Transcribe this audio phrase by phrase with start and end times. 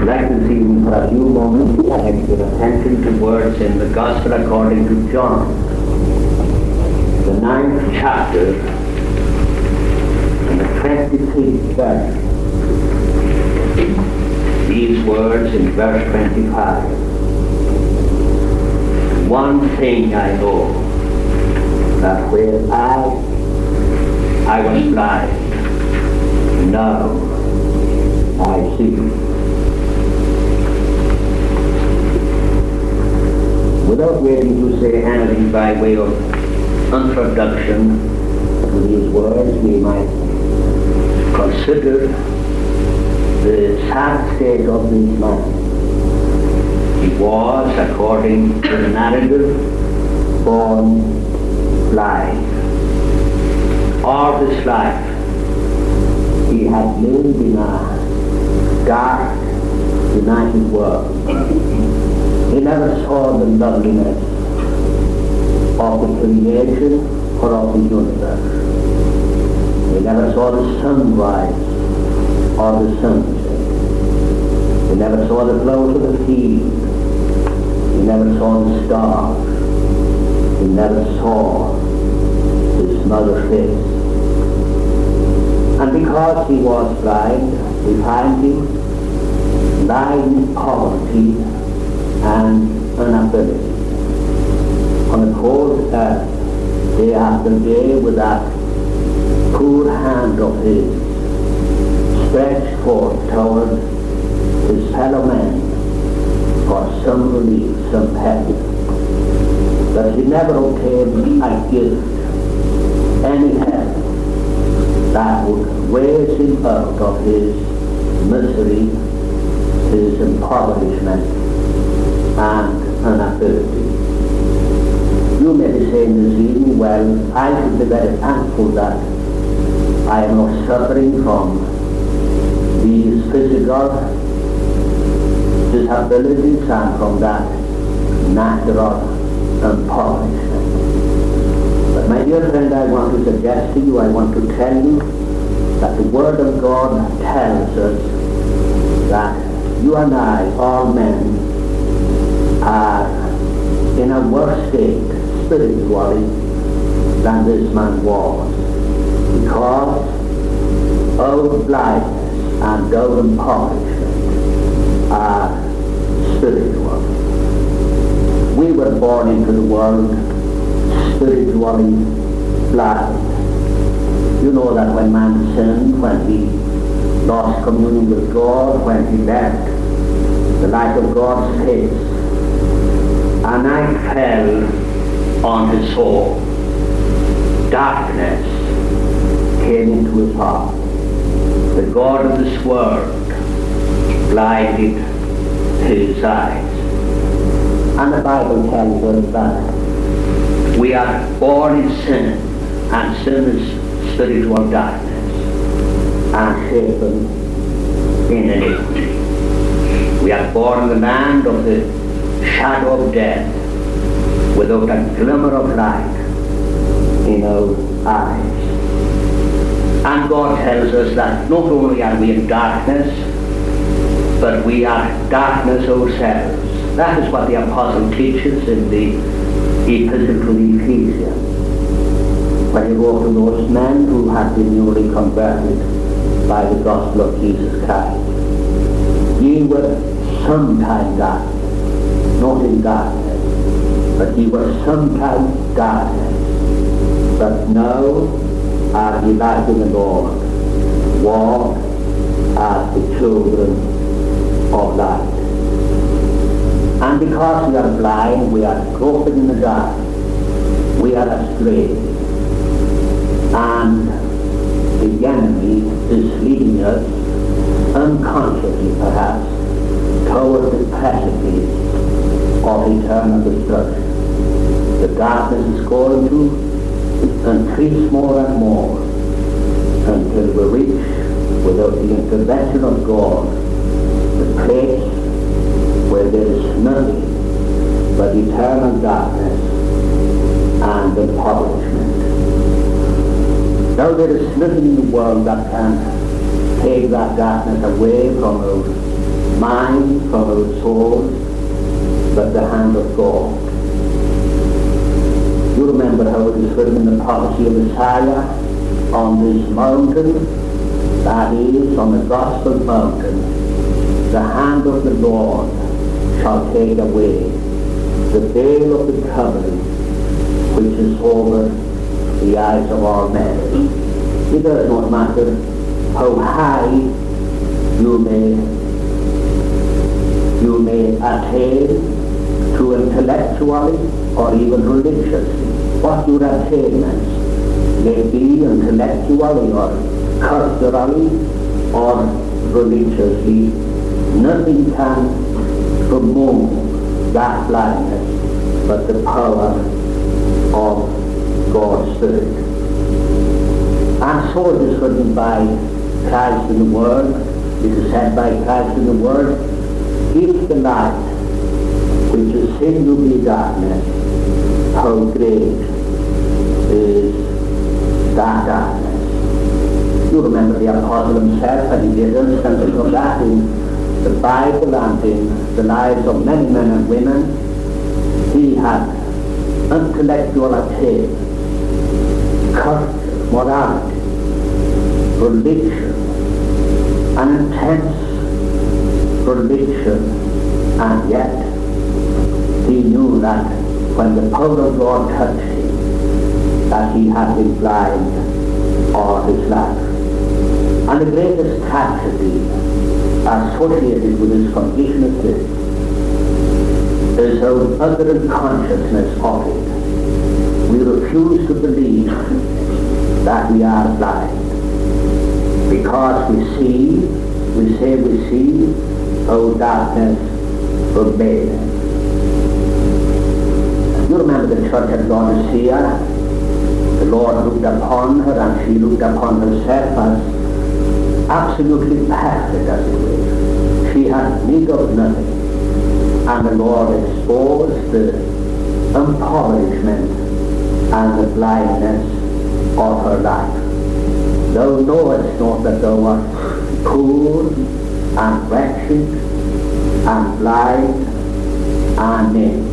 [0.00, 3.86] would like to see for a few moments direct your attention to words in the
[3.90, 5.46] Gospel according to John,
[7.26, 8.54] the ninth chapter,
[10.48, 12.16] and the 26th verse.
[14.68, 16.82] These words in verse 25.
[19.28, 20.72] One thing I know,
[22.00, 23.04] that where I,
[24.48, 25.30] I was blind,
[26.72, 27.10] now
[28.42, 29.29] I see.
[33.90, 36.12] Without waiting to say anything by way of
[36.94, 37.98] introduction
[38.70, 40.06] to these words, we might
[41.34, 42.06] consider
[43.42, 45.42] the sad state of this man.
[47.02, 49.56] He was, according to the narrative,
[50.44, 51.00] born
[51.90, 52.46] blind.
[54.04, 55.04] All his life
[56.52, 59.36] he had lived in a dark,
[60.14, 61.89] united world.
[62.50, 64.18] He never saw the loveliness
[65.78, 66.94] of the creation
[67.38, 69.94] or of the universe.
[69.94, 71.54] He never saw the sunrise
[72.58, 74.90] or the sunset.
[74.90, 76.72] He never saw the flowers of the field.
[77.94, 79.38] He never saw the stars.
[80.58, 81.78] He never saw
[82.78, 83.78] his mother's face.
[85.80, 87.52] And because he was blind,
[87.86, 91.60] we find him lying in poverty
[92.22, 93.70] and inability.
[95.10, 98.42] On a cold earth, day after day, with that
[99.54, 100.84] poor hand of his
[102.28, 103.70] stretched forth toward
[104.70, 105.60] his fellow men
[106.68, 108.46] for some relief, some help.
[109.94, 112.06] But he never obtained a gift,
[113.24, 113.90] any help
[115.12, 117.56] that would raise him out of his
[118.30, 118.86] misery,
[119.90, 121.39] his impoverishment,
[122.40, 123.20] and an
[125.42, 128.96] You may be saying this evening, well, I should be very thankful that
[130.08, 131.58] I am not suffering from
[132.82, 133.90] these physical
[135.70, 137.42] disabilities and from that
[138.30, 139.02] natural
[139.62, 141.94] impoverishment.
[141.94, 144.98] But my dear friend, I want to suggest to you, I want to tell you
[145.80, 148.00] that the Word of God tells us
[149.10, 149.36] that
[149.82, 151.49] you and I, all men,
[152.62, 153.06] are
[154.00, 155.02] in a worse state
[155.46, 156.22] spiritually
[157.22, 158.50] than this man was
[159.42, 160.20] because
[161.18, 163.90] of blindness and of impoverishment
[165.10, 167.00] are uh, spiritual.
[168.56, 170.10] We were born into the world
[171.16, 172.04] spiritually
[172.70, 173.16] blind.
[174.44, 176.46] You know that when man sinned, when he
[177.26, 179.66] lost communion with God, when he left
[180.60, 182.19] the light of God's face,
[183.52, 186.38] a I fell on his soul.
[187.68, 188.46] Darkness
[189.62, 190.74] came into his heart.
[191.74, 193.12] The God of this world
[194.30, 194.96] blinded
[195.84, 196.64] his eyes.
[197.98, 202.38] And the Bible tells us that we are born in sin,
[202.92, 205.34] and sin is spiritual darkness,
[206.34, 207.40] and Satan
[208.32, 210.24] in iniquity.
[210.24, 211.99] We are born in the land of the
[212.44, 213.46] shadow of death
[214.56, 216.16] without a glimmer of light
[217.26, 217.74] in our
[218.06, 218.60] eyes.
[220.04, 223.08] And God tells us that not only are we in darkness,
[224.40, 226.96] but we are darkness ourselves.
[226.96, 229.16] That is what the apostle teaches in the
[229.86, 232.72] epistle to the Ephesians.
[232.72, 235.78] When he wrote to those men who had been newly converted
[236.48, 239.42] by the gospel of Jesus Christ.
[239.42, 240.00] Ye were
[240.46, 241.59] sometime darkness
[242.40, 247.38] not in darkness, but he was sometimes darkness.
[247.38, 248.04] But now
[248.94, 250.40] are ye light in the Lord.
[251.22, 251.76] Walk
[252.56, 253.70] as the children
[254.72, 255.28] of light.
[257.02, 259.96] And because we are blind, we are groping in the dark.
[260.98, 261.90] We are astray.
[263.52, 264.08] And
[265.00, 267.04] the enemy is leading us,
[267.94, 269.46] unconsciously perhaps,
[270.28, 271.99] toward the precipice
[272.64, 274.02] of eternal destruction.
[275.00, 276.40] The darkness is going to
[277.50, 279.00] increase more and more
[280.08, 281.06] until we reach,
[281.64, 283.48] without the intervention of God,
[284.38, 285.04] the place
[286.10, 287.22] where there is nothing
[288.16, 289.58] but eternal darkness
[290.82, 292.10] and impoverishment.
[293.96, 295.98] Now there is nothing in the world that can
[296.82, 299.10] take that darkness away from our
[299.60, 301.49] mind from our souls,
[302.34, 303.58] but the hand of God.
[305.76, 310.44] You remember how it is written in the prophecy of Isaiah on this mountain,
[311.24, 313.40] that is, on the gospel mountain,
[314.32, 315.70] the hand of the Lord
[316.40, 317.50] shall take away
[318.30, 319.80] the veil of the covering
[320.76, 321.68] which is over
[322.44, 323.58] the eyes of all men.
[324.54, 325.54] It does not matter
[326.12, 326.90] how high
[328.00, 328.79] you may
[330.70, 331.88] you may attain
[332.76, 333.98] to intellectually
[334.36, 335.66] or even religiously.
[336.00, 337.26] What your attainments
[338.04, 339.90] may be intellectually or
[340.40, 341.26] culturally
[341.92, 342.22] or
[342.70, 343.74] religiously,
[344.38, 349.74] nothing can remove that blindness but the power
[350.72, 352.46] of God's Spirit.
[354.22, 355.66] And so it is written by
[356.28, 357.34] Christ in the Word,
[357.84, 359.79] it is said by Christ in the Word,
[360.34, 361.14] if the light
[362.30, 364.04] which is seen to be darkness,
[364.94, 365.62] how great
[366.90, 367.34] is
[368.36, 370.32] that darkness.
[370.32, 375.24] You remember the apostle himself, and he did instances of that in the Bible and
[375.24, 377.56] in the lives of many men and women.
[378.52, 379.08] He had
[379.90, 381.34] intellectual attainment,
[382.74, 384.20] culture, morality,
[385.40, 386.14] religion,
[387.38, 388.19] an intense
[389.46, 390.22] religion,
[391.00, 391.54] and yet
[392.88, 393.64] he knew that
[394.16, 399.96] when the power of God touched him, that he had been blind all his life.
[401.08, 402.66] And the greatest tragedy
[403.46, 405.62] associated with his condition is this,
[407.38, 410.90] is our utter consciousness of it.
[410.90, 412.26] We refuse to believe
[413.44, 414.58] that we are blind
[415.90, 417.26] because we see,
[417.76, 418.94] we say we see,
[419.50, 420.38] oh darkness
[421.12, 421.80] prevaileth.
[424.16, 426.18] Oh, you remember the church at Laodicea?
[427.18, 433.18] The Lord looked upon her and she looked upon herself as absolutely perfect as it
[433.18, 434.12] were.
[434.14, 435.58] She had need of nothing.
[436.48, 438.36] And the Lord exposed the
[439.18, 440.30] impoverishment
[441.12, 442.24] and the blindness
[442.96, 443.74] of her life.
[444.74, 447.89] Thou knowest not that thou art poor
[448.38, 449.28] and wretched
[450.26, 451.26] and blind
[452.18, 452.90] and naked.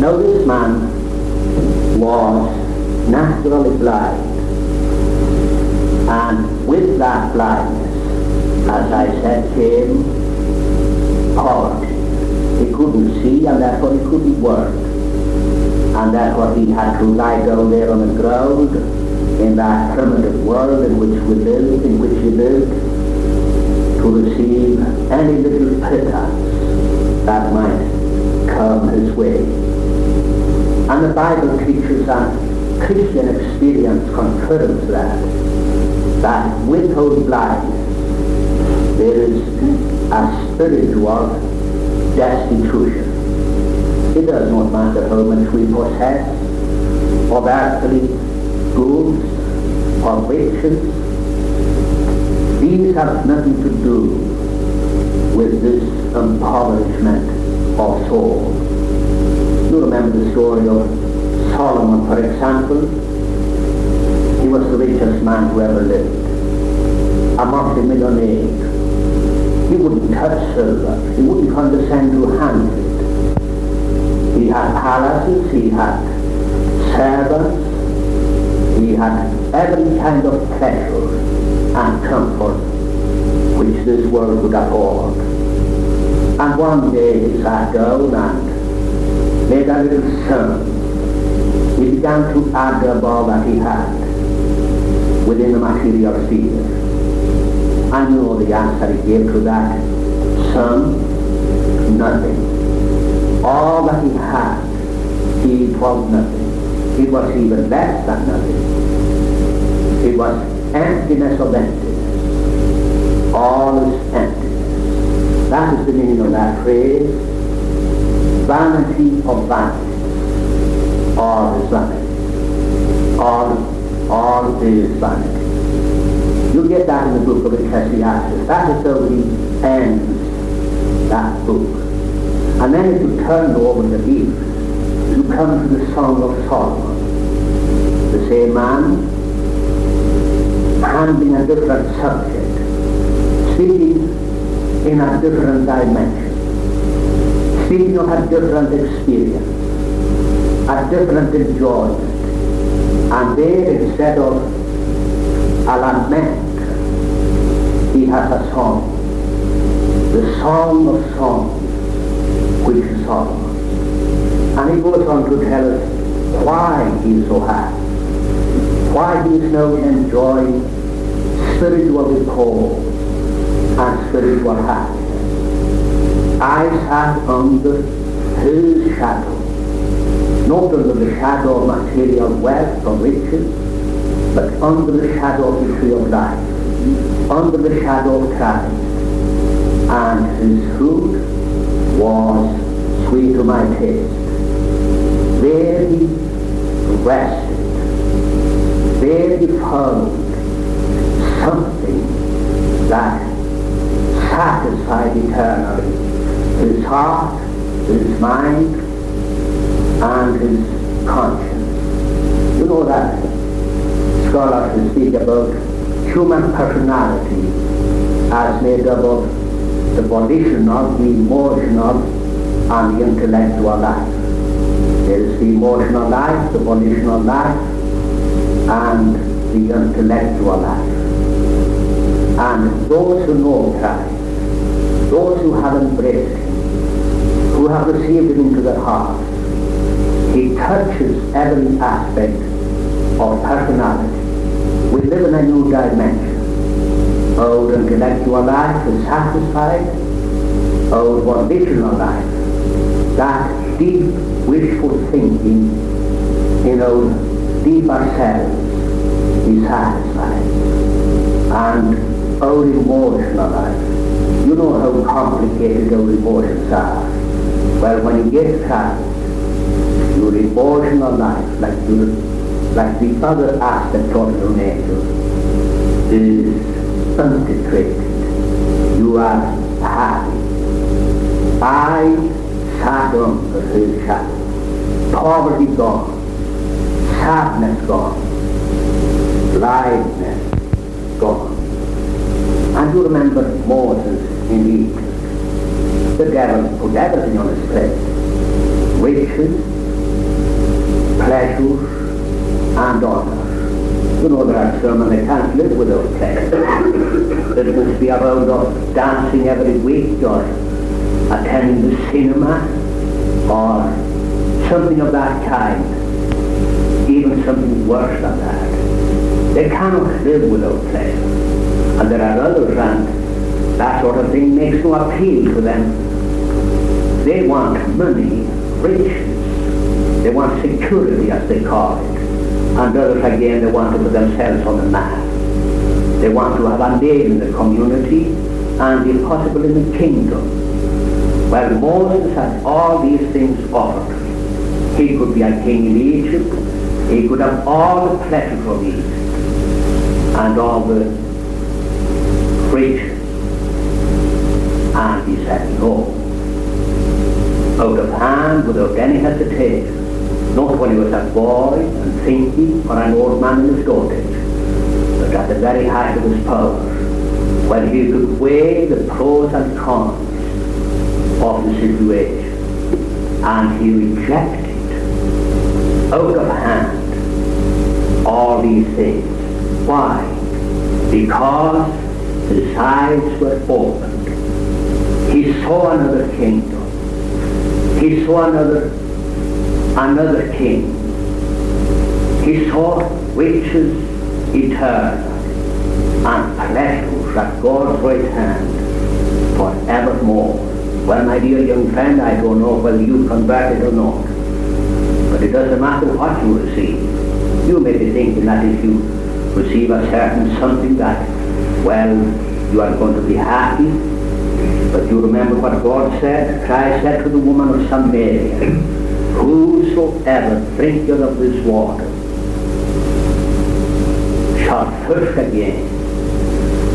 [0.00, 4.32] Now this man was naturally blind
[6.08, 10.04] and with that blindness, as I said, came
[11.34, 11.86] poverty.
[12.58, 14.74] He couldn't see and therefore he couldn't work.
[15.94, 18.76] And therefore he had to lie down there on the ground
[19.40, 22.70] in that primitive world in which we lived, in which he lived,
[24.02, 24.80] to receive
[25.12, 29.38] any little pittance that might come his way.
[30.90, 32.34] And the Bible teaches that
[32.84, 35.22] Christian experience confirms that,
[36.20, 39.40] that without blindness there is
[40.10, 41.38] a spiritual
[42.16, 43.08] destitution.
[44.16, 46.28] It does not matter how much we possess
[47.30, 48.08] of earthly
[48.74, 49.24] goods
[50.02, 51.11] or riches
[52.78, 54.00] these have nothing to do
[55.36, 55.82] with this
[56.14, 57.28] impoverishment
[57.78, 58.54] of soul.
[59.70, 60.88] You remember the story of
[61.52, 62.80] Solomon, for example.
[64.40, 68.70] He was the richest man who ever lived, a multi-millionaire.
[69.68, 71.14] He wouldn't touch silver.
[71.14, 74.38] He wouldn't condescend to handle it.
[74.38, 76.00] He had palaces, he had
[76.96, 81.21] servants, he had every kind of pleasure
[81.74, 82.58] and comfort
[83.58, 85.16] which this world would afford.
[86.40, 90.66] And one day he sat down and made a little sum.
[91.78, 93.92] He began to up all that he had
[95.26, 96.82] within the material sphere.
[97.92, 99.78] You know the answer he gave to that
[100.52, 100.98] sum?
[101.96, 103.44] Nothing.
[103.44, 104.62] All that he had,
[105.44, 107.04] he was nothing.
[107.04, 110.04] It was even less than nothing.
[110.04, 113.34] It was emptiness of emptiness.
[113.34, 115.50] All is emptiness.
[115.50, 117.10] That is the meaning of that phrase.
[118.46, 119.92] Vanity of vanity.
[121.18, 123.18] All is vanity.
[123.18, 125.42] All, all is vanity.
[126.54, 128.46] You get that in the book of Ecclesiastes.
[128.46, 129.22] That is how he
[129.64, 131.68] ends that book.
[132.62, 138.12] And then if you turn over the leaves, you come to the Song of Solomon.
[138.12, 139.11] The same man
[140.92, 142.52] handling a different subject,
[143.54, 144.12] speaking
[144.86, 146.30] in a different dimension,
[147.66, 149.48] speaking of a different experience,
[150.68, 152.12] a different enjoyment.
[153.12, 154.34] And there, instead of
[155.66, 156.52] a lament,
[157.94, 158.92] he has a song,
[160.12, 161.62] the song of songs,
[162.66, 163.50] which is Solomon.
[164.58, 167.80] And he goes on to tell us why he is so happy,
[168.92, 170.81] why he is now enjoying
[171.62, 172.74] spiritual repose
[173.78, 176.42] and spiritual happiness.
[176.42, 177.82] I sat under
[178.42, 179.38] his shadow,
[180.48, 183.46] not under the shadow of material wealth or riches,
[184.34, 188.74] but under the shadow of the tree of life, under the shadow of Christ.
[189.88, 191.22] And his fruit
[191.96, 194.10] was sweet to my taste.
[195.40, 196.06] There he
[197.04, 197.56] rested.
[199.00, 199.46] There he
[201.42, 203.20] something that
[204.30, 206.12] satisfied eternally
[206.62, 207.40] his heart,
[207.86, 208.76] his mind,
[210.02, 212.58] and his conscience.
[212.58, 213.18] You know that
[214.28, 215.50] scholars speak about
[216.14, 217.48] human personality
[218.32, 219.28] as made up of
[219.96, 222.02] the volitional, the emotional,
[222.72, 224.08] and the intellectual life.
[225.06, 227.58] There is the emotional life, the volitional life,
[228.70, 229.14] and
[229.52, 231.01] the intellectual life.
[232.38, 236.50] And those who know Christ, those who have embraced Him,
[237.52, 239.22] who have received Him into their hearts,
[240.34, 242.34] He touches every aspect
[243.20, 244.18] of personality.
[244.92, 246.32] We live in a new dimension.
[247.38, 249.86] Oh, our intellectual life is satisfied.
[250.92, 252.26] Our volitional life,
[253.16, 254.12] that deep
[254.46, 255.70] wishful thinking
[256.66, 257.08] in our
[257.64, 258.54] deeper selves
[259.48, 260.46] is satisfied.
[261.52, 263.80] And our emotional life,
[264.46, 267.04] you know how complicated our emotions are.
[267.80, 269.00] Well, when you get Christ,
[270.18, 272.06] your emotional life, like your,
[272.74, 275.02] like the other aspect of your nature,
[276.10, 278.02] is concentrated.
[278.98, 279.40] You are
[279.80, 280.38] happy.
[281.62, 282.10] I
[282.78, 285.12] sat under his shadow.
[285.12, 286.10] Poverty gone.
[287.22, 288.20] Sadness gone.
[289.52, 291.51] Blindness gone.
[292.92, 294.20] You remember Moses
[294.50, 296.18] in Egypt.
[296.18, 297.96] The devil put everything on his plate.
[299.00, 299.64] Riches,
[301.16, 301.88] pleasures,
[302.76, 304.22] and honor.
[304.22, 306.50] You know there are some and they can't live without pleasure.
[307.54, 310.42] There must be a round of dancing every week or
[311.32, 312.60] attending the cinema
[313.50, 315.82] or something of that kind.
[317.08, 319.54] Even something worse than that.
[319.54, 321.31] They cannot live without pleasure.
[322.02, 327.24] And there are others and that sort of thing makes no appeal to them.
[327.24, 328.42] They want money,
[328.82, 330.24] riches.
[330.24, 332.12] They want security as they call it
[332.76, 335.16] and others again they want to put themselves on the map.
[336.20, 338.32] They want to have a name in the community
[338.80, 341.50] and if possible in the kingdom.
[341.52, 344.18] Well, Moses had all these things offered.
[344.98, 347.12] He could be a king in Egypt.
[347.12, 349.06] He could have all the pleasure of Egypt
[350.34, 351.31] and all the
[352.72, 353.20] riches.
[354.94, 356.08] And he said no.
[357.78, 360.02] Out of hand, without any hesitation
[360.54, 364.24] not when he was a boy and thinking or an old man in his dotage,
[365.18, 369.78] but at the very height of his powers, when he could weigh the pros and
[369.78, 370.20] cons
[371.42, 372.52] of the situation,
[373.42, 374.70] and he rejected
[376.12, 379.24] out of hand all these things.
[379.86, 380.22] Why?
[381.10, 382.11] Because
[382.48, 384.28] his eyes were opened.
[385.32, 386.82] He saw another kingdom.
[388.00, 388.90] He saw another
[389.96, 390.98] another king.
[392.44, 394.08] He saw riches
[394.54, 395.32] eternal
[396.26, 400.54] and pleasures at God's right hand forevermore.
[401.06, 404.24] Well, my dear young friend, I don't know whether you converted or not,
[405.32, 407.00] but it doesn't matter what you receive.
[407.68, 408.98] You may be thinking that if you
[409.54, 411.28] receive a certain something that,
[411.84, 413.90] well, you are going to be happy,
[414.92, 416.66] but you remember what God said?
[416.66, 418.70] Christ said to the woman of Samaria,
[419.34, 422.04] Whosoever drinketh of this water
[424.64, 425.88] shall thirst again,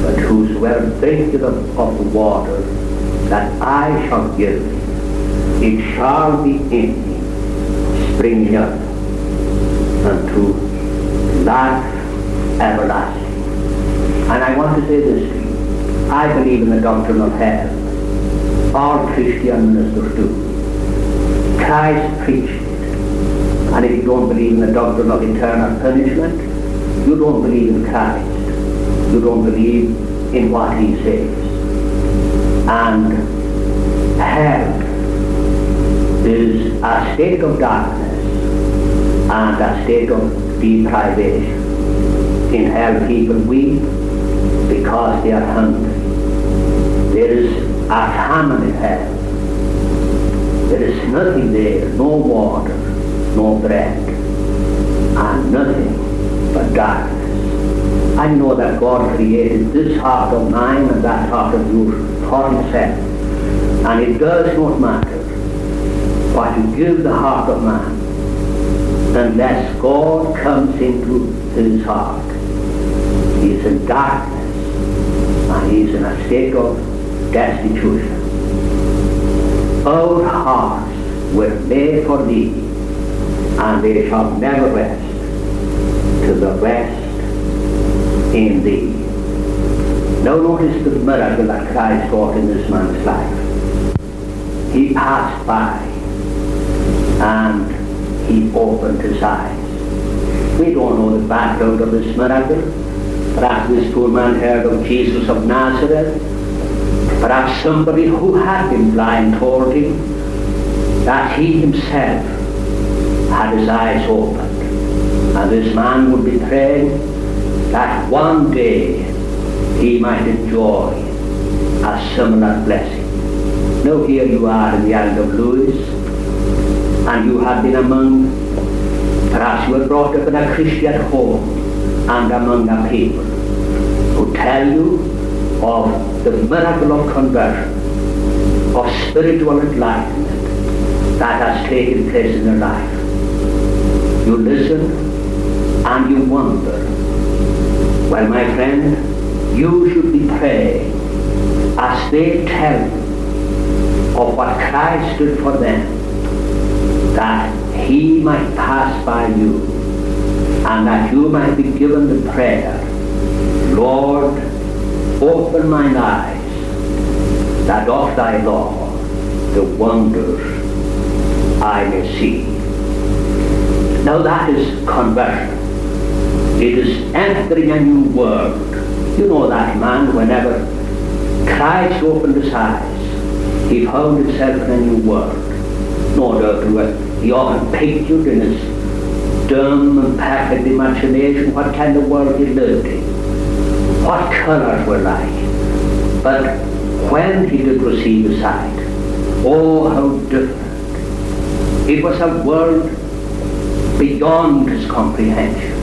[0.03, 2.61] but whosoever drinketh of, of the water
[3.29, 4.63] that I shall give,
[5.61, 8.71] it shall be in him, springing up
[10.05, 10.53] unto
[11.43, 11.93] life
[12.61, 13.26] everlasting.
[14.29, 16.11] And I want to say this to you.
[16.11, 18.75] I believe in the doctrine of hell.
[18.75, 21.57] All Christian ministers do.
[21.63, 22.67] Christ preached it.
[23.73, 26.41] And if you don't believe in the doctrine of eternal punishment,
[27.07, 28.27] you don't believe in Christ.
[29.13, 29.95] You don't believe
[30.35, 31.47] in what he says.
[32.67, 33.13] And
[34.19, 34.81] hell
[36.25, 38.19] is a state of darkness
[39.31, 40.21] and a state of
[40.59, 41.63] deprivation.
[42.53, 43.81] In hell people weep
[44.67, 45.93] because they are hungry.
[47.13, 47.55] There is
[47.85, 49.13] a famine in hell.
[50.69, 52.75] There is nothing there, no water,
[53.35, 53.97] no bread,
[55.17, 58.17] and nothing but darkness.
[58.17, 62.49] I know that God created this heart of mine and that heart of yours for
[62.51, 62.99] himself.
[63.85, 65.17] And it does not matter
[66.35, 67.97] what you give the heart of man
[69.15, 72.25] unless God comes into his heart.
[73.41, 74.36] He is in darkness
[75.69, 76.77] is in a state of
[77.31, 78.13] destitution.
[79.87, 80.93] Our hearts
[81.33, 82.49] were made for thee
[83.59, 85.01] and they shall never rest
[86.25, 87.03] to the rest
[88.35, 88.93] in thee.
[90.23, 94.73] Now notice the miracle that Christ wrought in this man's life.
[94.73, 95.79] He passed by
[97.19, 99.57] and he opened his eyes.
[100.59, 102.61] We don't know the background of this miracle.
[103.37, 106.19] Perhaps this poor man heard of Jesus of Nazareth.
[107.21, 109.95] Perhaps somebody who had been blind told him
[111.05, 112.25] that he himself
[113.29, 114.59] had his eyes opened.
[115.37, 116.97] And this man would be praying
[117.71, 119.03] that one day
[119.79, 120.93] he might enjoy
[121.85, 123.05] a similar blessing.
[123.85, 125.77] Now here you are in the island of Lewis,
[127.07, 128.31] and you have been among,
[129.29, 131.66] perhaps you were brought up in a Christian home,
[132.09, 133.23] and among the people
[134.15, 134.95] who tell you
[135.63, 137.73] of the miracle of conversion,
[138.75, 142.93] of spiritual enlightenment that has taken place in their life.
[144.27, 146.97] You listen and you wonder
[148.09, 150.93] well, my friend, you should be praying
[151.77, 159.27] as they tell you of what Christ did for them, that he might pass by
[159.27, 159.59] you,
[160.67, 162.77] and that you might be given the prayer,
[163.73, 164.37] Lord,
[165.21, 168.91] open mine eyes, that of thy law
[169.53, 170.41] the wonders
[171.61, 172.43] I may see.
[174.03, 175.57] Now that is conversion.
[176.61, 178.59] It is entering a new world.
[179.17, 180.65] You know that man, whenever
[181.55, 185.37] Christ opened his eyes, he found himself in a new world.
[186.17, 187.23] No doubt.
[187.23, 188.76] He often pictured in his
[189.47, 193.01] dumb and perfect imagination what kind of world he lived in,
[194.03, 196.23] what colours were like.
[196.23, 196.59] But
[197.11, 198.75] when he did receive sight,
[199.45, 200.67] oh, how different.
[201.89, 202.89] It was a world
[203.97, 205.77] beyond his comprehension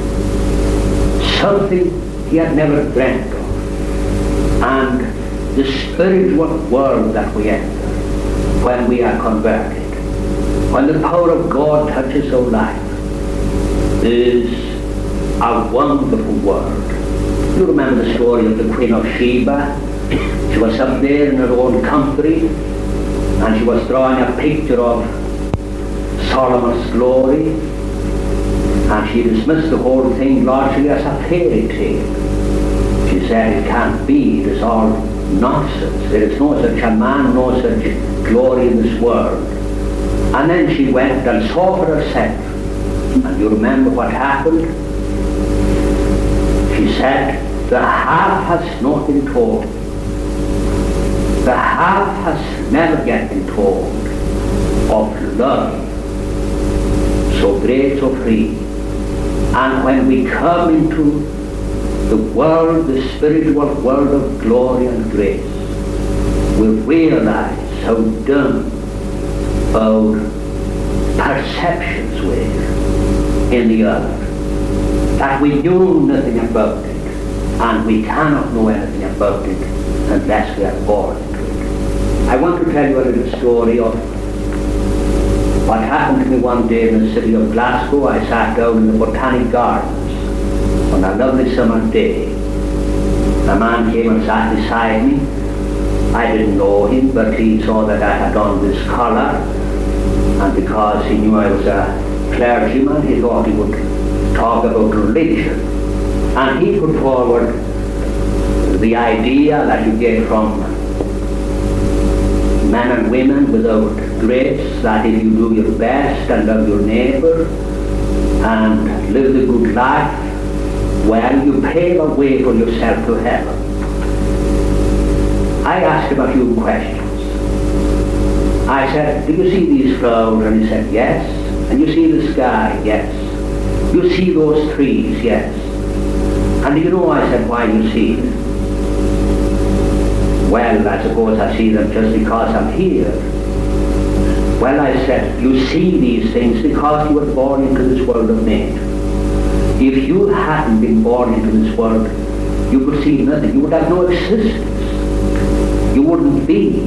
[1.44, 1.85] something
[2.31, 4.62] he had never dreamt of.
[4.62, 5.00] And
[5.57, 7.88] the spiritual world that we enter
[8.64, 9.83] when we are converted,
[10.72, 12.84] when the power of God touches our life,
[14.05, 14.53] is
[15.40, 16.90] a wonderful world.
[17.57, 19.79] You remember the story of the Queen of Sheba?
[20.53, 25.05] She was up there in her own country and she was drawing a picture of
[26.31, 33.11] Solomon's glory and she dismissed the whole thing largely as a fairy tale.
[33.11, 34.88] She said it can't be, it is all
[35.35, 36.11] nonsense.
[36.11, 37.83] There is no such a man, no such
[38.27, 39.43] glory in this world.
[40.35, 42.54] And then she went and saw for herself.
[43.14, 44.62] And you remember what happened?
[46.77, 49.64] She said, the half has not been told.
[51.44, 53.87] The half has never yet been told
[54.90, 55.85] of love
[57.44, 58.57] so great, so free,
[59.55, 61.20] and when we come into
[62.09, 65.44] the world, the spiritual world of glory and grace,
[66.59, 68.70] we realize how dumb
[69.77, 70.18] our
[71.18, 72.84] perceptions were
[73.55, 75.19] in the earth.
[75.19, 76.97] That we knew nothing about it,
[77.61, 79.59] and we cannot know anything about it
[80.11, 82.29] unless we are born into it.
[82.29, 83.95] I want to tell you a little story of
[85.69, 88.87] what happened to me one day in the city of Glasgow, I sat down in
[88.93, 92.33] the Botanic Gardens on a lovely summer day.
[93.49, 95.21] A man came and sat beside me.
[96.14, 99.37] I didn't know him, but he saw that I had on this collar,
[100.43, 103.73] and because he knew I was a clergyman, he thought he would
[104.35, 105.61] talk about religion.
[106.37, 107.55] And he put forward
[108.81, 110.61] the idea that you get from
[112.71, 117.47] men and women without grace, that if you do your best and love your neighbour
[118.45, 120.13] and live the good life,
[121.09, 123.55] well, you pave a way for yourself to heaven.
[125.65, 127.01] I asked him a few questions.
[128.69, 130.47] I said, do you see these flowers?
[130.47, 131.44] And he said, yes.
[131.70, 132.81] And you see the sky?
[132.85, 133.12] Yes.
[133.94, 135.22] You see those trees?
[135.22, 135.53] Yes.
[136.64, 138.44] And you know, I said, why you see them?
[140.50, 143.12] Well, I suppose I see them just because I'm here.
[144.61, 148.44] Well, I said, you see these things because you were born into this world of
[148.44, 148.79] men.
[149.83, 152.07] If you hadn't been born into this world,
[152.72, 153.53] you could see nothing.
[153.53, 154.64] You would have no existence.
[155.94, 156.81] You wouldn't be.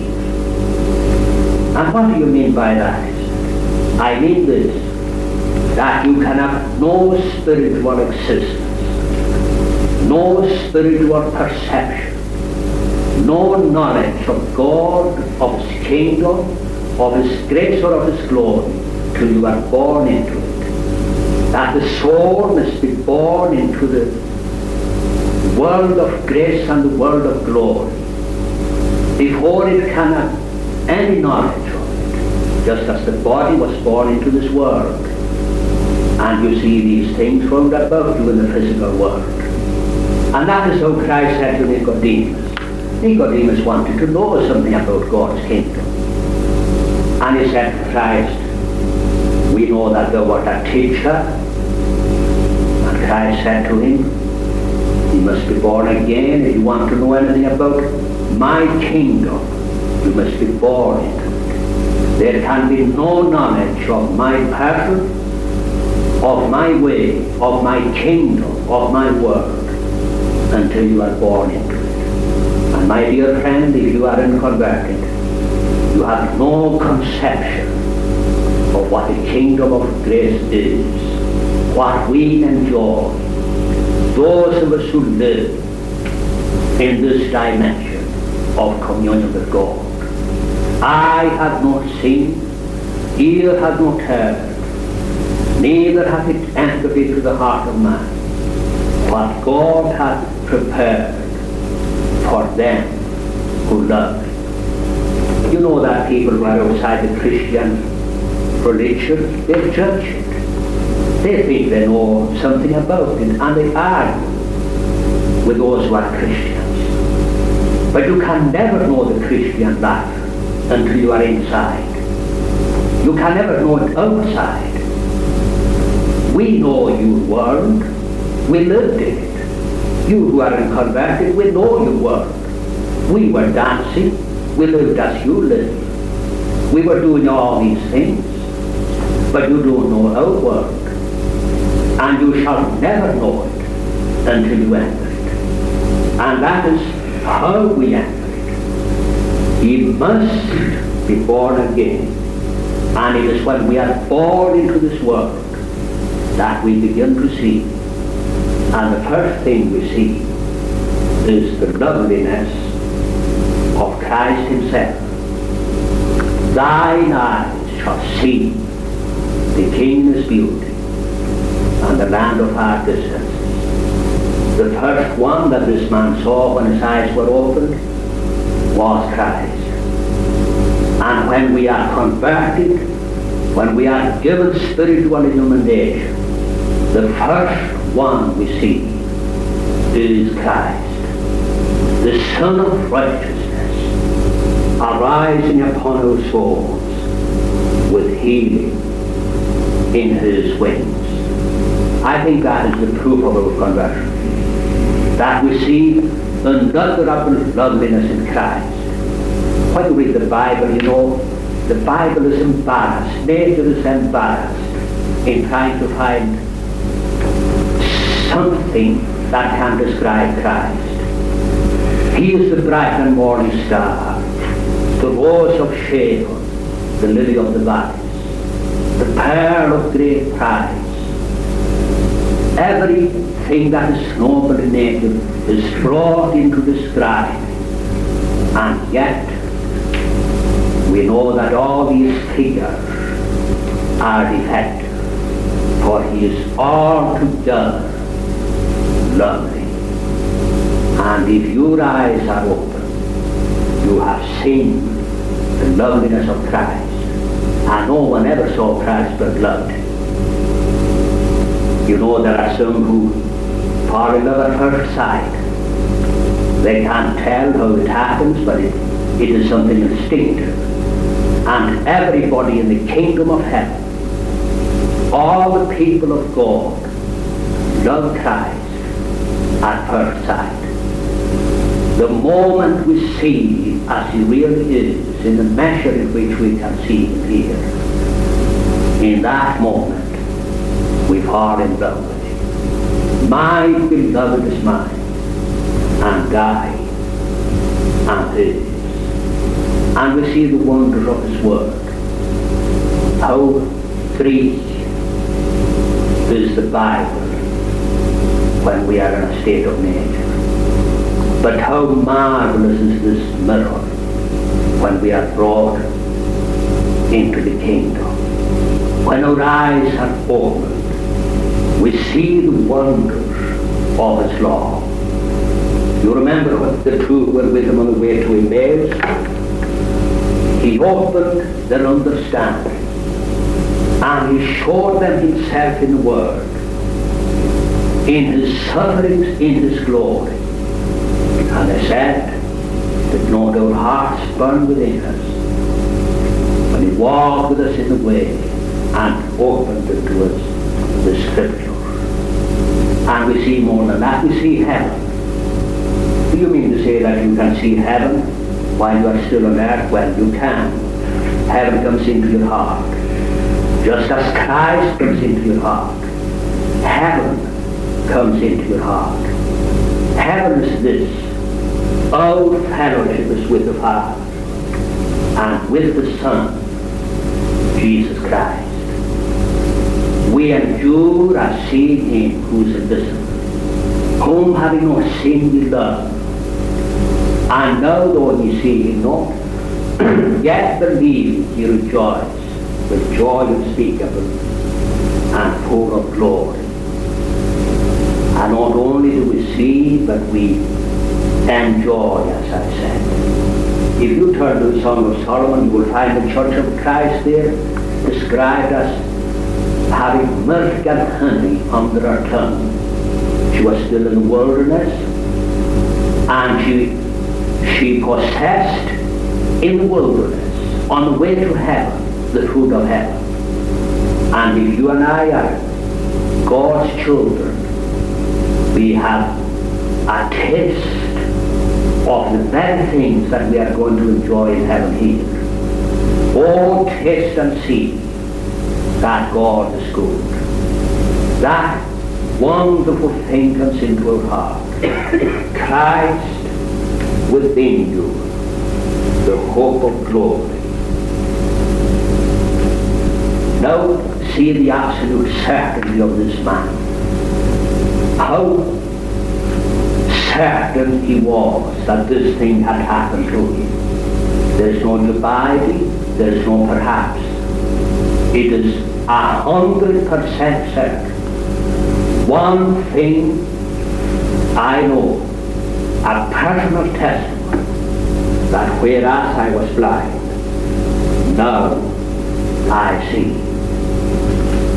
[1.76, 3.17] And what do you mean by that?
[4.00, 8.60] I mean this, that you can have no spiritual existence,
[10.08, 16.40] no spiritual perception, no knowledge of God, of His kingdom,
[17.00, 18.72] of His grace or of His glory,
[19.14, 21.52] till you are born into it.
[21.52, 24.28] That the soul must be born into the
[25.60, 27.92] world of grace and the world of glory
[29.18, 31.67] before it can have any knowledge
[32.68, 35.06] just as the body was born into this world.
[36.20, 39.24] And you see these things round about you in the physical world.
[40.36, 45.48] And that is how Christ said to Nicodemus, Nicodemus wanted to know something about God's
[45.48, 45.80] kingdom.
[47.22, 48.36] And he said to Christ,
[49.54, 51.10] we know that thou art a teacher.
[52.90, 54.04] And Christ said to him,
[55.16, 56.42] you must be born again.
[56.42, 57.82] If you want to know anything about
[58.34, 59.40] my kingdom,
[60.04, 61.37] you must be born into.
[62.18, 65.02] There can be no knowledge of my person,
[66.24, 69.70] of my way, of my kingdom, of my word,
[70.52, 71.98] until you are born into it.
[72.74, 75.00] And my dear friend, if you are unconverted,
[75.96, 77.68] you have no conception
[78.76, 80.86] of what the kingdom of grace is,
[81.76, 83.14] what we enjoy,
[84.16, 85.52] those of us who live
[86.82, 88.04] in this dimension
[88.58, 89.87] of communion with God.
[90.88, 92.40] I have not seen,
[93.20, 99.94] ear has not heard, neither hath it entered into the heart of man, what God
[99.94, 101.14] hath prepared
[102.30, 102.88] for them
[103.68, 105.52] who love him.
[105.52, 107.82] You know that people who are outside the Christian
[108.64, 110.24] religion, they judge it.
[111.22, 114.26] They think they know something about it, and they argue
[115.46, 117.92] with those who are Christians.
[117.92, 120.27] But you can never know the Christian life
[120.70, 121.96] until you are inside.
[123.06, 124.74] You can never know it outside.
[126.36, 127.82] We know you world.
[128.50, 130.10] We lived in it.
[130.10, 132.34] You who are unconverted, we know you world.
[133.10, 134.12] We were dancing.
[134.58, 136.74] We lived as you live.
[136.74, 138.26] We were doing all these things.
[139.32, 140.74] But you don't know our world.
[142.00, 145.32] And you shall never know it until you enter it.
[146.20, 148.17] And that is how we enter.
[149.62, 152.08] He must be born again.
[152.96, 155.44] And it is when we are born into this world
[156.38, 157.64] that we begin to see.
[158.74, 160.20] And the first thing we see
[161.32, 162.50] is the loveliness
[163.78, 164.96] of Christ himself.
[166.54, 173.32] Thine eyes shall see the king's beauty and the land of our distance.
[174.58, 177.97] The first one that this man saw when his eyes were opened
[178.78, 179.64] was Christ.
[181.02, 182.78] And when we are converted,
[183.56, 186.14] when we are given spiritual illumination,
[186.94, 188.84] the first one we see
[190.00, 191.02] is Christ,
[192.04, 196.84] the Sun of righteousness, arising upon our souls
[197.92, 198.72] with healing
[199.96, 200.96] in his wings.
[202.04, 205.18] I think that is the proof of our conversion.
[205.18, 208.76] That we see unutterable loveliness in Christ.
[209.76, 211.18] When you read the Bible, you know,
[211.68, 216.38] the Bible is embarrassed, nature is embarrassed in trying to find
[218.30, 219.00] something
[219.32, 222.18] that can describe Christ.
[222.18, 224.20] He is the bright and morning star,
[225.02, 230.87] the rose of Sharon, the lily of the valleys, the pearl of great price.
[232.58, 235.16] Everything that is noble in nature
[235.48, 237.30] is brought into the sky,
[238.56, 239.26] and yet
[240.92, 244.92] we know that all these figures are defective,
[245.84, 247.82] for he is altogether
[249.16, 249.62] lovely.
[251.00, 252.82] And if your eyes are open,
[253.88, 254.84] you have seen
[255.60, 256.84] the loveliness of Christ.
[257.70, 259.87] And no one ever saw Christ but loved him.
[261.88, 263.14] You know there are some who
[263.90, 265.32] love at first sight.
[266.62, 268.74] They can't tell how it happens, but it,
[269.22, 270.54] it is something instinctive.
[271.48, 276.78] And everybody in the kingdom of heaven, all the people of God,
[277.86, 280.62] love Christ at first sight.
[282.00, 286.78] The moment we see as he really is, in the measure in which we can
[286.86, 287.56] see him here,
[289.02, 290.07] in that moment
[291.28, 293.30] fall in love with him.
[293.30, 296.68] My beloved is mine, and I
[298.10, 298.66] am his.
[299.96, 301.74] And we see the wonders of his work.
[303.20, 304.54] Oh, how free
[306.34, 307.22] is the Bible
[308.64, 311.42] when we are in a state of nature.
[311.42, 313.80] But how marvelous is this mirror
[314.82, 315.80] when we are brought
[317.12, 318.06] into the kingdom.
[319.06, 320.77] When our eyes are opened,
[321.82, 324.82] we see the wonders of his law.
[326.04, 328.94] You remember what the two were with him on the way to Emmaus?
[330.64, 332.76] He opened their understanding
[334.04, 336.48] and he showed them himself in the Word,
[338.08, 340.34] in his sufferings, in his glory.
[340.34, 342.42] And they said
[343.12, 348.38] that no our hearts burn within us when he walked with us in the way
[348.94, 350.57] and opened it to us
[351.06, 351.72] the Scripture.
[353.10, 355.08] And we see more than that, we see heaven.
[356.32, 358.22] Do you mean to say that you can see heaven
[358.78, 359.92] while you are still on earth?
[359.92, 360.72] Well, you can.
[361.48, 362.86] Heaven comes into your heart.
[363.86, 365.96] Just as Christ comes into your heart.
[366.84, 367.38] Heaven
[368.10, 369.18] comes into your heart.
[370.18, 372.14] Heaven is this.
[372.14, 374.22] Our fellowship is with the Father
[375.40, 376.60] and with the Son,
[377.80, 378.67] Jesus Christ.
[380.38, 386.14] We endure as seeing him who is invisible, whom having not seen we love.
[387.50, 389.34] And now though ye see him not,
[390.44, 392.24] yet believe ye rejoice
[392.92, 394.30] with joy unspeakable
[395.34, 396.60] and full of glory.
[398.38, 400.58] And not only do we see, but we
[401.50, 404.04] enjoy, as I said.
[404.04, 407.26] If you turn to the Song of Solomon, you will find the Church of Christ
[407.26, 407.56] there
[408.06, 409.17] described as
[409.90, 412.74] having milk and honey under her tongue.
[413.54, 414.92] She was still in the wilderness,
[416.30, 418.92] and she, she possessed
[419.64, 423.16] in the wilderness, on the way to heaven, the fruit of heaven.
[424.34, 427.56] And if you and I are God's children,
[428.76, 429.38] we have
[430.08, 430.86] a taste
[432.08, 435.26] of the very things that we are going to enjoy in heaven here.
[436.36, 438.07] Oh, taste and see
[439.02, 440.24] that God is good.
[441.42, 441.84] That
[442.40, 444.64] wonderful thing comes into our heart.
[445.56, 448.14] Christ within you,
[449.26, 450.58] the hope of glory.
[453.62, 453.98] Now
[454.36, 456.68] see the absolute certainty of this man.
[458.18, 458.78] How
[460.38, 464.58] certain he was that this thing had happened to him.
[464.58, 467.20] There's no dividing, there's no perhaps.
[468.36, 471.12] It is a hundred percent certain.
[472.28, 473.40] One thing
[474.58, 475.22] I know,
[476.04, 477.64] a personal testimony,
[478.52, 481.76] that whereas I was blind, now
[482.70, 483.32] I see.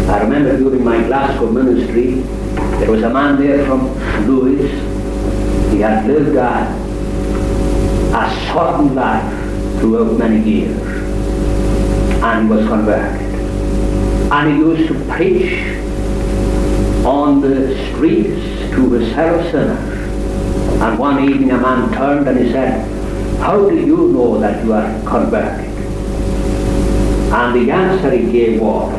[0.09, 2.21] I remember during my Glasgow ministry,
[2.79, 3.88] there was a man there from
[4.29, 4.71] Lewis.
[5.73, 6.69] He had lived a,
[8.14, 10.81] a certain life throughout many years,
[12.23, 13.30] and was converted.
[14.33, 15.77] And he used to preach
[17.05, 18.40] on the streets
[18.75, 20.01] to fellow sinners.
[20.81, 22.87] And one evening a man turned and he said,
[23.40, 25.66] How do you know that you are converted?
[27.33, 28.95] And the answer he gave was,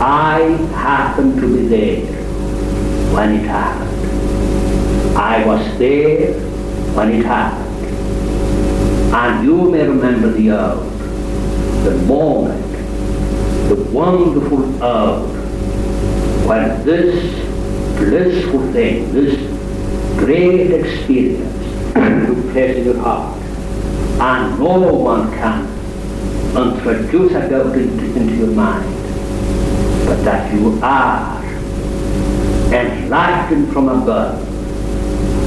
[0.00, 0.40] I
[0.74, 2.06] happened to be there
[3.14, 5.16] when it happened.
[5.16, 6.32] I was there
[6.94, 7.66] when it happened.
[9.14, 10.76] And you may remember the hour,
[11.84, 12.69] the moment,
[13.70, 15.28] the wonderful hour
[16.48, 17.14] when this
[17.98, 19.36] blissful thing, this
[20.18, 23.36] great experience took place in your heart.
[24.20, 25.68] And no one can
[26.56, 28.92] introduce a doubt into, your mind,
[30.04, 31.40] but that you are
[32.74, 34.42] enlightened from above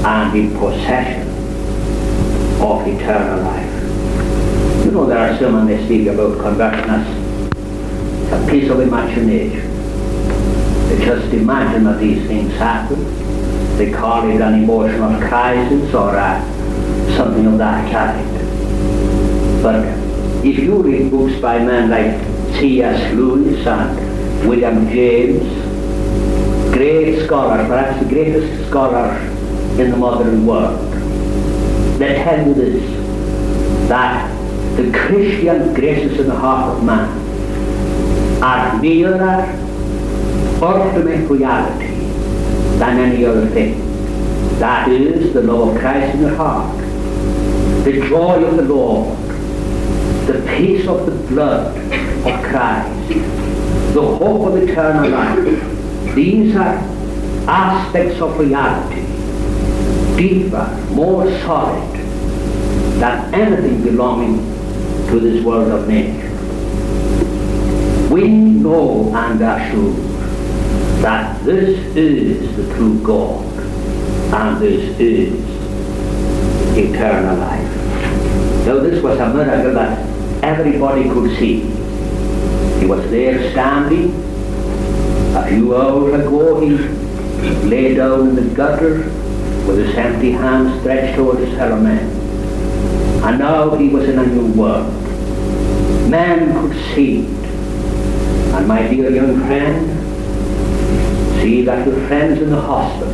[0.06, 1.28] and in possession
[2.62, 4.86] of eternal life.
[4.86, 7.23] You know there are some when they speak about converting us.
[8.54, 9.68] Piece of imagination.
[10.88, 13.04] They just imagine that these things happen.
[13.80, 16.12] They call it an emotional crisis or
[17.18, 19.64] something of that kind.
[19.64, 19.84] But
[20.46, 22.22] if you read books by men like
[22.60, 23.16] C.S.
[23.16, 25.42] Lewis and William James,
[26.72, 29.20] great scholars, perhaps the greatest scholars
[29.80, 30.94] in the modern world,
[31.98, 34.30] they tell you this, that
[34.78, 37.23] the Christian graces in the heart of man
[38.44, 39.42] are nearer
[40.62, 41.96] ultimate reality
[42.78, 43.80] than any other thing.
[44.60, 46.78] That is the love of Christ in your heart,
[47.86, 49.18] the joy of the Lord,
[50.28, 51.78] the peace of the blood
[52.28, 53.10] of Christ,
[53.94, 56.16] the hope of eternal life.
[56.16, 56.76] These are
[57.48, 59.06] aspects of reality,
[60.18, 61.94] deeper, more solid
[63.00, 64.38] than anything belonging
[65.08, 66.33] to this world of nature.
[68.14, 69.92] We know and are sure
[71.02, 73.44] that this is the true God
[74.32, 75.34] and this is
[76.78, 77.76] eternal life.
[78.68, 79.98] Now this was a miracle that
[80.44, 81.62] everybody could see.
[82.80, 84.14] He was there standing.
[85.36, 86.78] A few hours ago he
[87.68, 88.98] lay down in the gutter
[89.66, 92.06] with his empty hands stretched towards his fellow men.
[93.24, 94.94] And now he was in a new world.
[96.12, 97.43] Men could see.
[98.54, 99.90] And my dear young friend,
[101.42, 103.12] see that your friends in the hospital,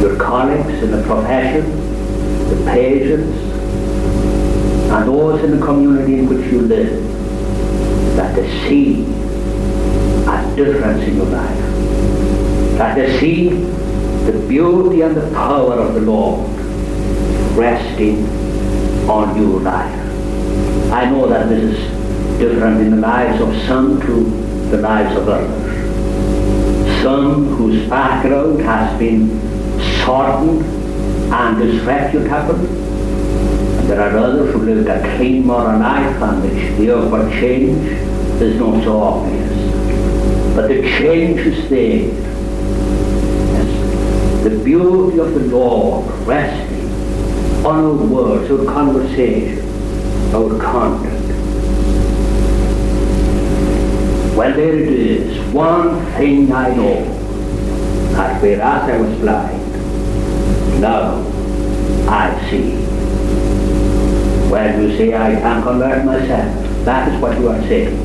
[0.00, 1.70] your colleagues in the profession,
[2.48, 3.36] the patients,
[4.90, 7.06] and those in the community in which you live
[8.16, 9.04] that they see
[10.26, 11.58] a difference in your life.
[12.78, 13.50] That they see
[14.30, 16.48] the beauty and the power of the Lord
[17.56, 18.26] resting
[19.08, 19.98] on your life.
[20.92, 21.99] I know that this is
[22.40, 24.24] different in the lives of some to
[24.70, 27.02] the lives of others.
[27.02, 29.28] Some whose background has been
[30.04, 30.64] shortened
[31.32, 32.80] and disreputable
[33.90, 37.88] there are others who lived a clean moral life and which the upward change
[38.40, 40.54] is not so obvious.
[40.54, 42.06] But the change is there.
[43.56, 44.44] Yes.
[44.44, 46.86] The beauty of the Lord resting
[47.66, 49.58] on our words, our conversation,
[50.32, 51.19] our conduct.
[54.40, 55.52] Well, there it is.
[55.52, 57.00] One thing I know,
[58.16, 61.20] I that whereas I was blind, now
[62.08, 62.70] I see.
[64.50, 67.98] When you say, I can convert myself, that is what you are saying.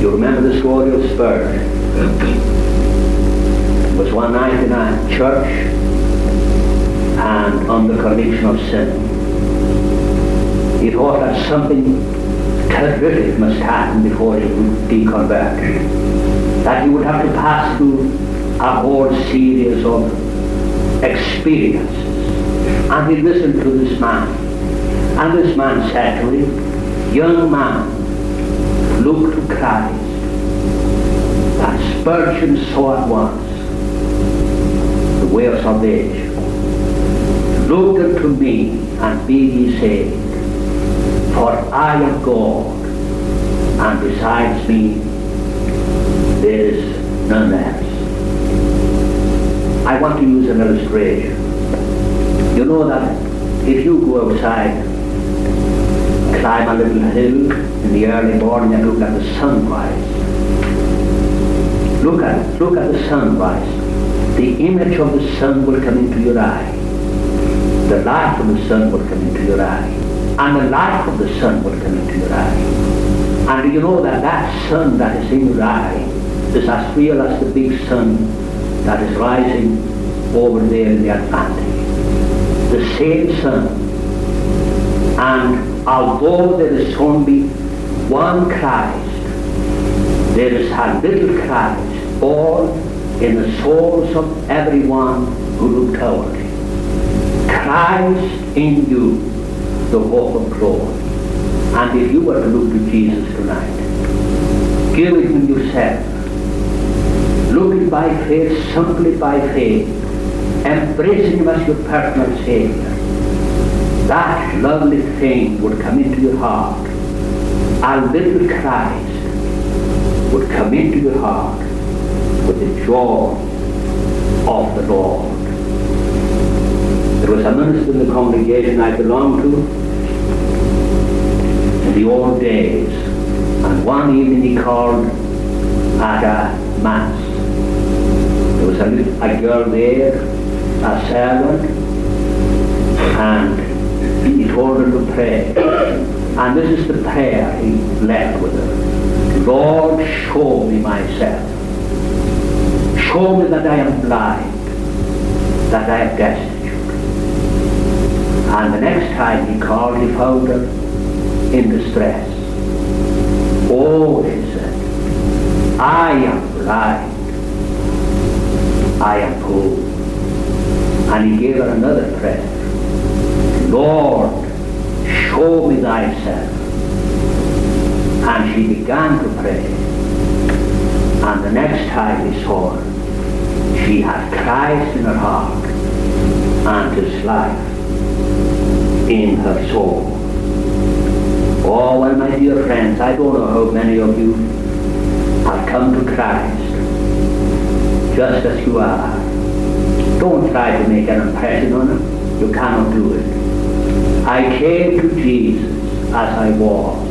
[0.00, 1.66] You remember the story of Spurgeon.
[3.84, 5.48] It was one night in a church
[7.18, 8.92] and on the conviction of sin.
[10.80, 12.22] He thought that something
[12.76, 15.82] terrific must happen before he would be converted.
[16.64, 18.12] That he would have to pass through
[18.60, 20.10] a whole series of
[21.02, 22.02] experiences
[22.92, 24.28] and he listened to this man.
[25.18, 29.98] And this man said to him, Young man, look to Christ.
[31.58, 33.50] That Spurgeon saw at once
[35.20, 36.32] the way of salvation.
[37.68, 40.21] Look unto me and be ye saved.
[41.34, 42.84] For I am God,
[43.80, 45.00] and besides me
[46.42, 47.92] there is none else.
[49.86, 51.36] I want to use an illustration.
[52.56, 53.16] You know that
[53.66, 54.84] if you go outside,
[56.40, 60.06] climb a little hill in the early morning and look at the sunrise,
[62.04, 64.36] look at it, look at the sunrise.
[64.36, 66.72] The image of the sun will come into your eye.
[67.88, 70.01] The light of the sun will come into your eye.
[70.38, 72.54] And the light of the sun will come into your eye.
[73.48, 75.94] And you know that that sun that is in your eye
[76.54, 78.16] is as real as the big sun
[78.84, 79.78] that is rising
[80.34, 81.72] over there in the Atlantic
[82.72, 83.66] the same sun.
[85.18, 87.48] And although there is only
[88.08, 89.12] one Christ,
[90.34, 92.72] there is a little Christ, all
[93.20, 95.26] in the souls of everyone
[95.58, 97.48] who look toward him.
[97.48, 99.31] Christ in you,
[99.92, 100.94] the hope of glory.
[101.74, 103.76] And if you were to look to Jesus tonight,
[104.96, 106.06] give it to yourself.
[107.52, 109.86] Look it by faith, simply by faith,
[110.64, 112.88] embracing him as your personal Savior,
[114.08, 116.88] that lovely thing would come into your heart.
[117.84, 119.12] A little Christ
[120.32, 121.58] would come into your heart
[122.46, 123.32] with the joy
[124.48, 125.32] of the Lord.
[127.20, 129.81] There was a minister in the congregation I belonged to
[131.94, 132.88] the old days,
[133.64, 135.06] and one evening he called
[136.00, 137.20] at a mass.
[138.56, 140.16] There was a, little, a girl there,
[140.84, 141.70] a servant,
[143.18, 145.54] and he told her to pray.
[146.36, 149.44] And this is the prayer he left with her.
[149.44, 151.48] Lord, show me myself.
[152.98, 154.54] Show me that I am blind,
[155.70, 156.72] that I am destitute.
[158.54, 160.82] And the next time he called, he found her
[161.52, 162.28] in distress.
[163.70, 167.12] Oh, she said, I am blind.
[169.02, 169.78] I am poor.
[171.14, 172.42] And he gave her another prayer.
[173.68, 174.30] Lord,
[175.28, 176.50] show me thyself.
[178.24, 179.66] And she began to pray.
[181.22, 187.24] And the next time he saw her, she had Christ in her heart and his
[187.24, 187.58] life
[189.10, 190.21] in her soul.
[191.74, 194.34] Oh, well, my dear friends, I don't know how many of you
[195.44, 196.58] have come to Christ
[198.14, 199.18] just as you are.
[200.20, 202.40] Don't try to make an impression on him.
[202.40, 203.24] You cannot do it.
[204.26, 205.72] I came to Jesus
[206.08, 207.08] as I was,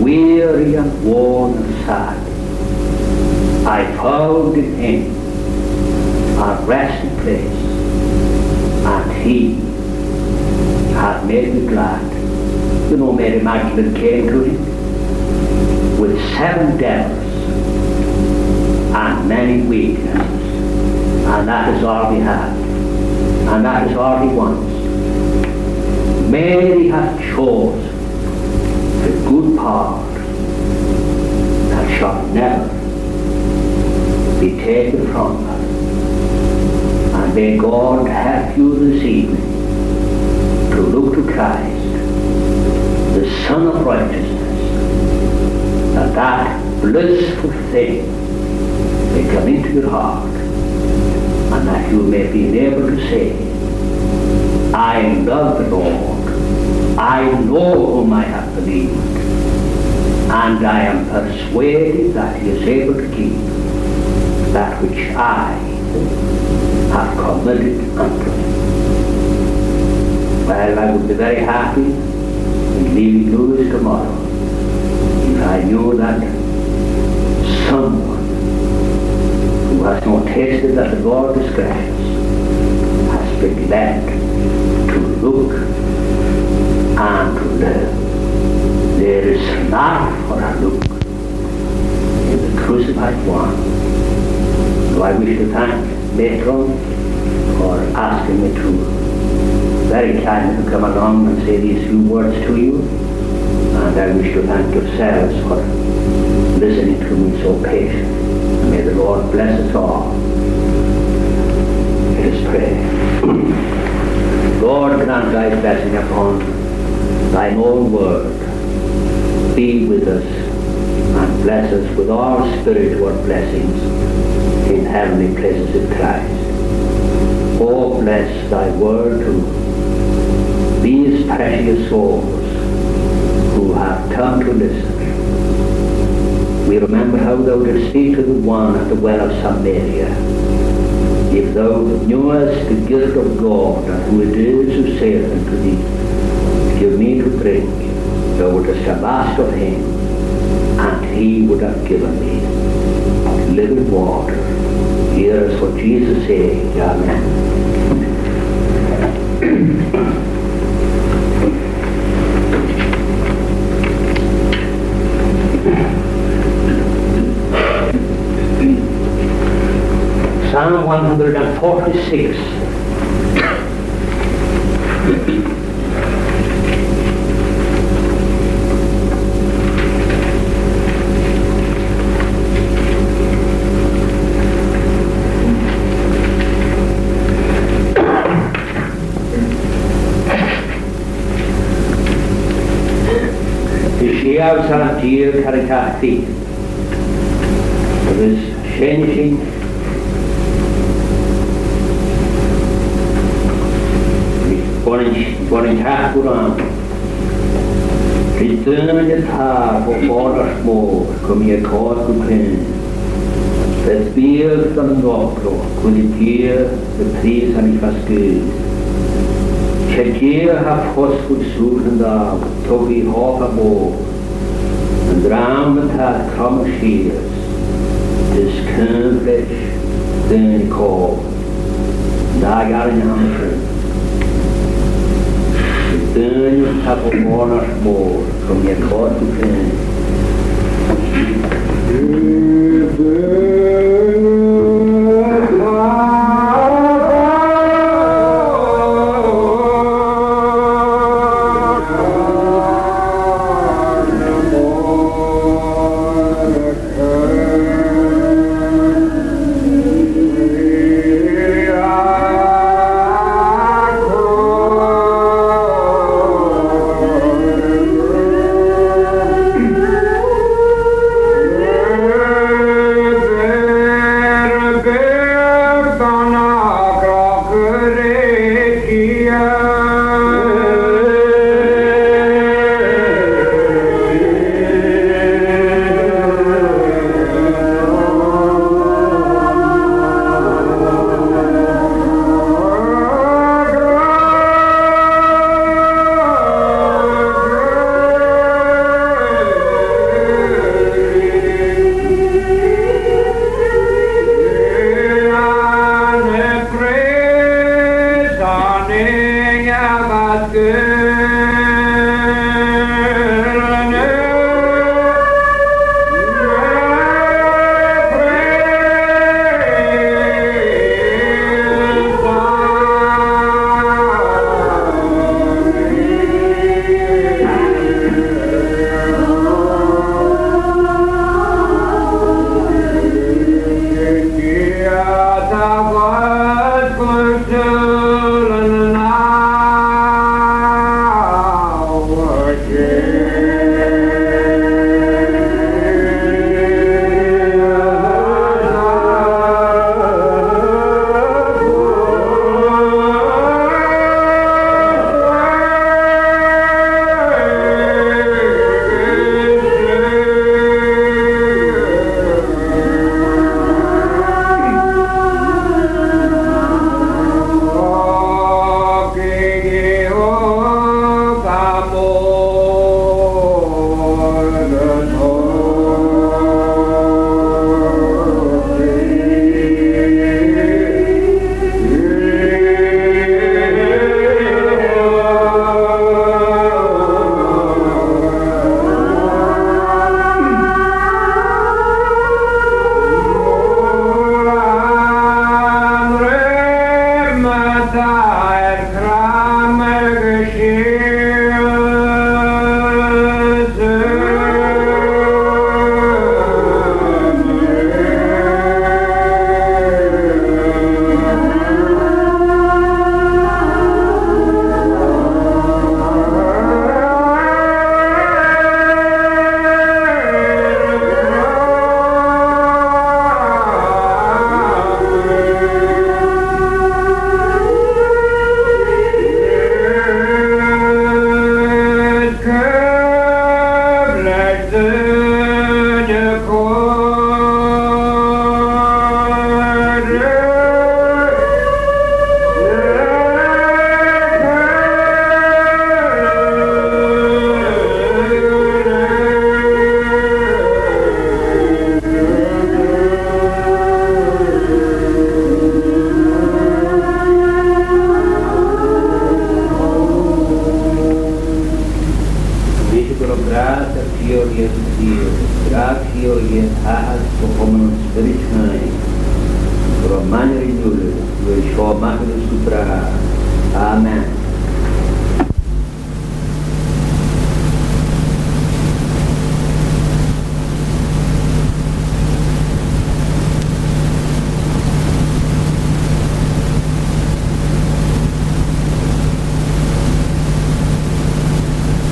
[0.00, 2.16] weary and worn and sad.
[3.66, 5.14] I found in him
[6.38, 7.60] a resting place,
[8.86, 9.56] and he
[10.94, 12.17] had made me glad.
[12.88, 17.24] You know, Mary Magdalene came to him with seven devils
[18.94, 20.16] and many weaknesses,
[21.26, 22.52] and that is all he had,
[23.48, 24.72] and that is all he wants.
[26.30, 27.88] Mary has chosen
[29.02, 30.14] the good part
[31.70, 32.68] that shall never
[34.40, 35.58] be taken from her.
[37.22, 39.46] And may God help you this evening
[40.70, 41.77] to look to Christ,
[43.14, 44.58] the Sun of righteousness,
[45.94, 48.06] that that blissful thing
[49.12, 53.32] may come into your heart, and that you may be able to say,
[54.72, 56.28] I love the Lord,
[56.98, 58.92] I know whom I have believed,
[60.30, 63.32] and I am persuaded that he is able to keep
[64.52, 65.52] that which I
[66.92, 68.48] have committed unto him.
[70.46, 71.92] Well, I would be very happy
[72.78, 74.14] in leaving Lewis tomorrow
[75.30, 76.20] if I knew that
[77.68, 78.24] someone
[79.68, 81.98] who has not tasted that the Lord gracious
[83.10, 84.06] has been led
[84.90, 85.52] to look
[86.98, 88.98] and to learn.
[88.98, 90.84] There is not for a look
[92.32, 93.56] in the crucified one.
[94.94, 96.68] So I wish to thank Matron
[97.58, 98.97] for asking me to
[99.88, 102.82] very kindly to come along and say these few words to you.
[102.82, 105.56] And I wish to thank yourselves for
[106.58, 108.70] listening to me so patiently.
[108.70, 110.12] May the Lord bless us all.
[112.12, 112.74] Let us pray.
[114.60, 116.40] Lord, grant thy blessing upon
[117.32, 119.56] thine own word.
[119.56, 123.82] Be with us and bless us with all spiritual blessings
[124.68, 126.34] in heavenly places in Christ.
[127.60, 129.67] Oh, bless thy word to
[130.88, 132.24] these precious souls
[133.54, 134.96] who have come to listen.
[136.66, 140.08] We remember how thou didst speak to the one at the well of Samaria.
[141.30, 146.80] If thou knewest the gift of God and who it is who saith unto thee,
[146.80, 147.68] Give me to drink,
[148.38, 149.82] thou wouldst have asked of him,
[150.80, 152.40] and he would have given me
[153.54, 154.36] living water.
[155.14, 156.78] Hear us what Jesus said.
[156.78, 157.87] Amen.
[170.68, 172.36] Psalm 146.
[194.04, 196.28] Isiaw sa'n dir caricati.
[198.08, 198.40] It is
[198.76, 199.57] changing Borin
[205.50, 206.50] Bonitacula.
[208.40, 212.56] Ritönen tar på fadersmål, kom i kakuklen.
[213.84, 215.52] Förspelt av en gapblå,
[215.82, 218.42] konditer, beprisan i faskus.
[219.94, 223.92] Kjekir har foskud sulhendav, tog i hafabå.
[225.10, 227.32] En dramet har kramskirs,
[228.34, 229.58] dess könfläsch,
[230.30, 231.18] den kov.
[232.42, 233.77] Dagar i hamsen.
[236.20, 236.34] เกิ
[236.74, 237.52] นทับโมน
[237.82, 237.86] โบ
[238.46, 239.38] ตรงเงียนโคตรทุกเ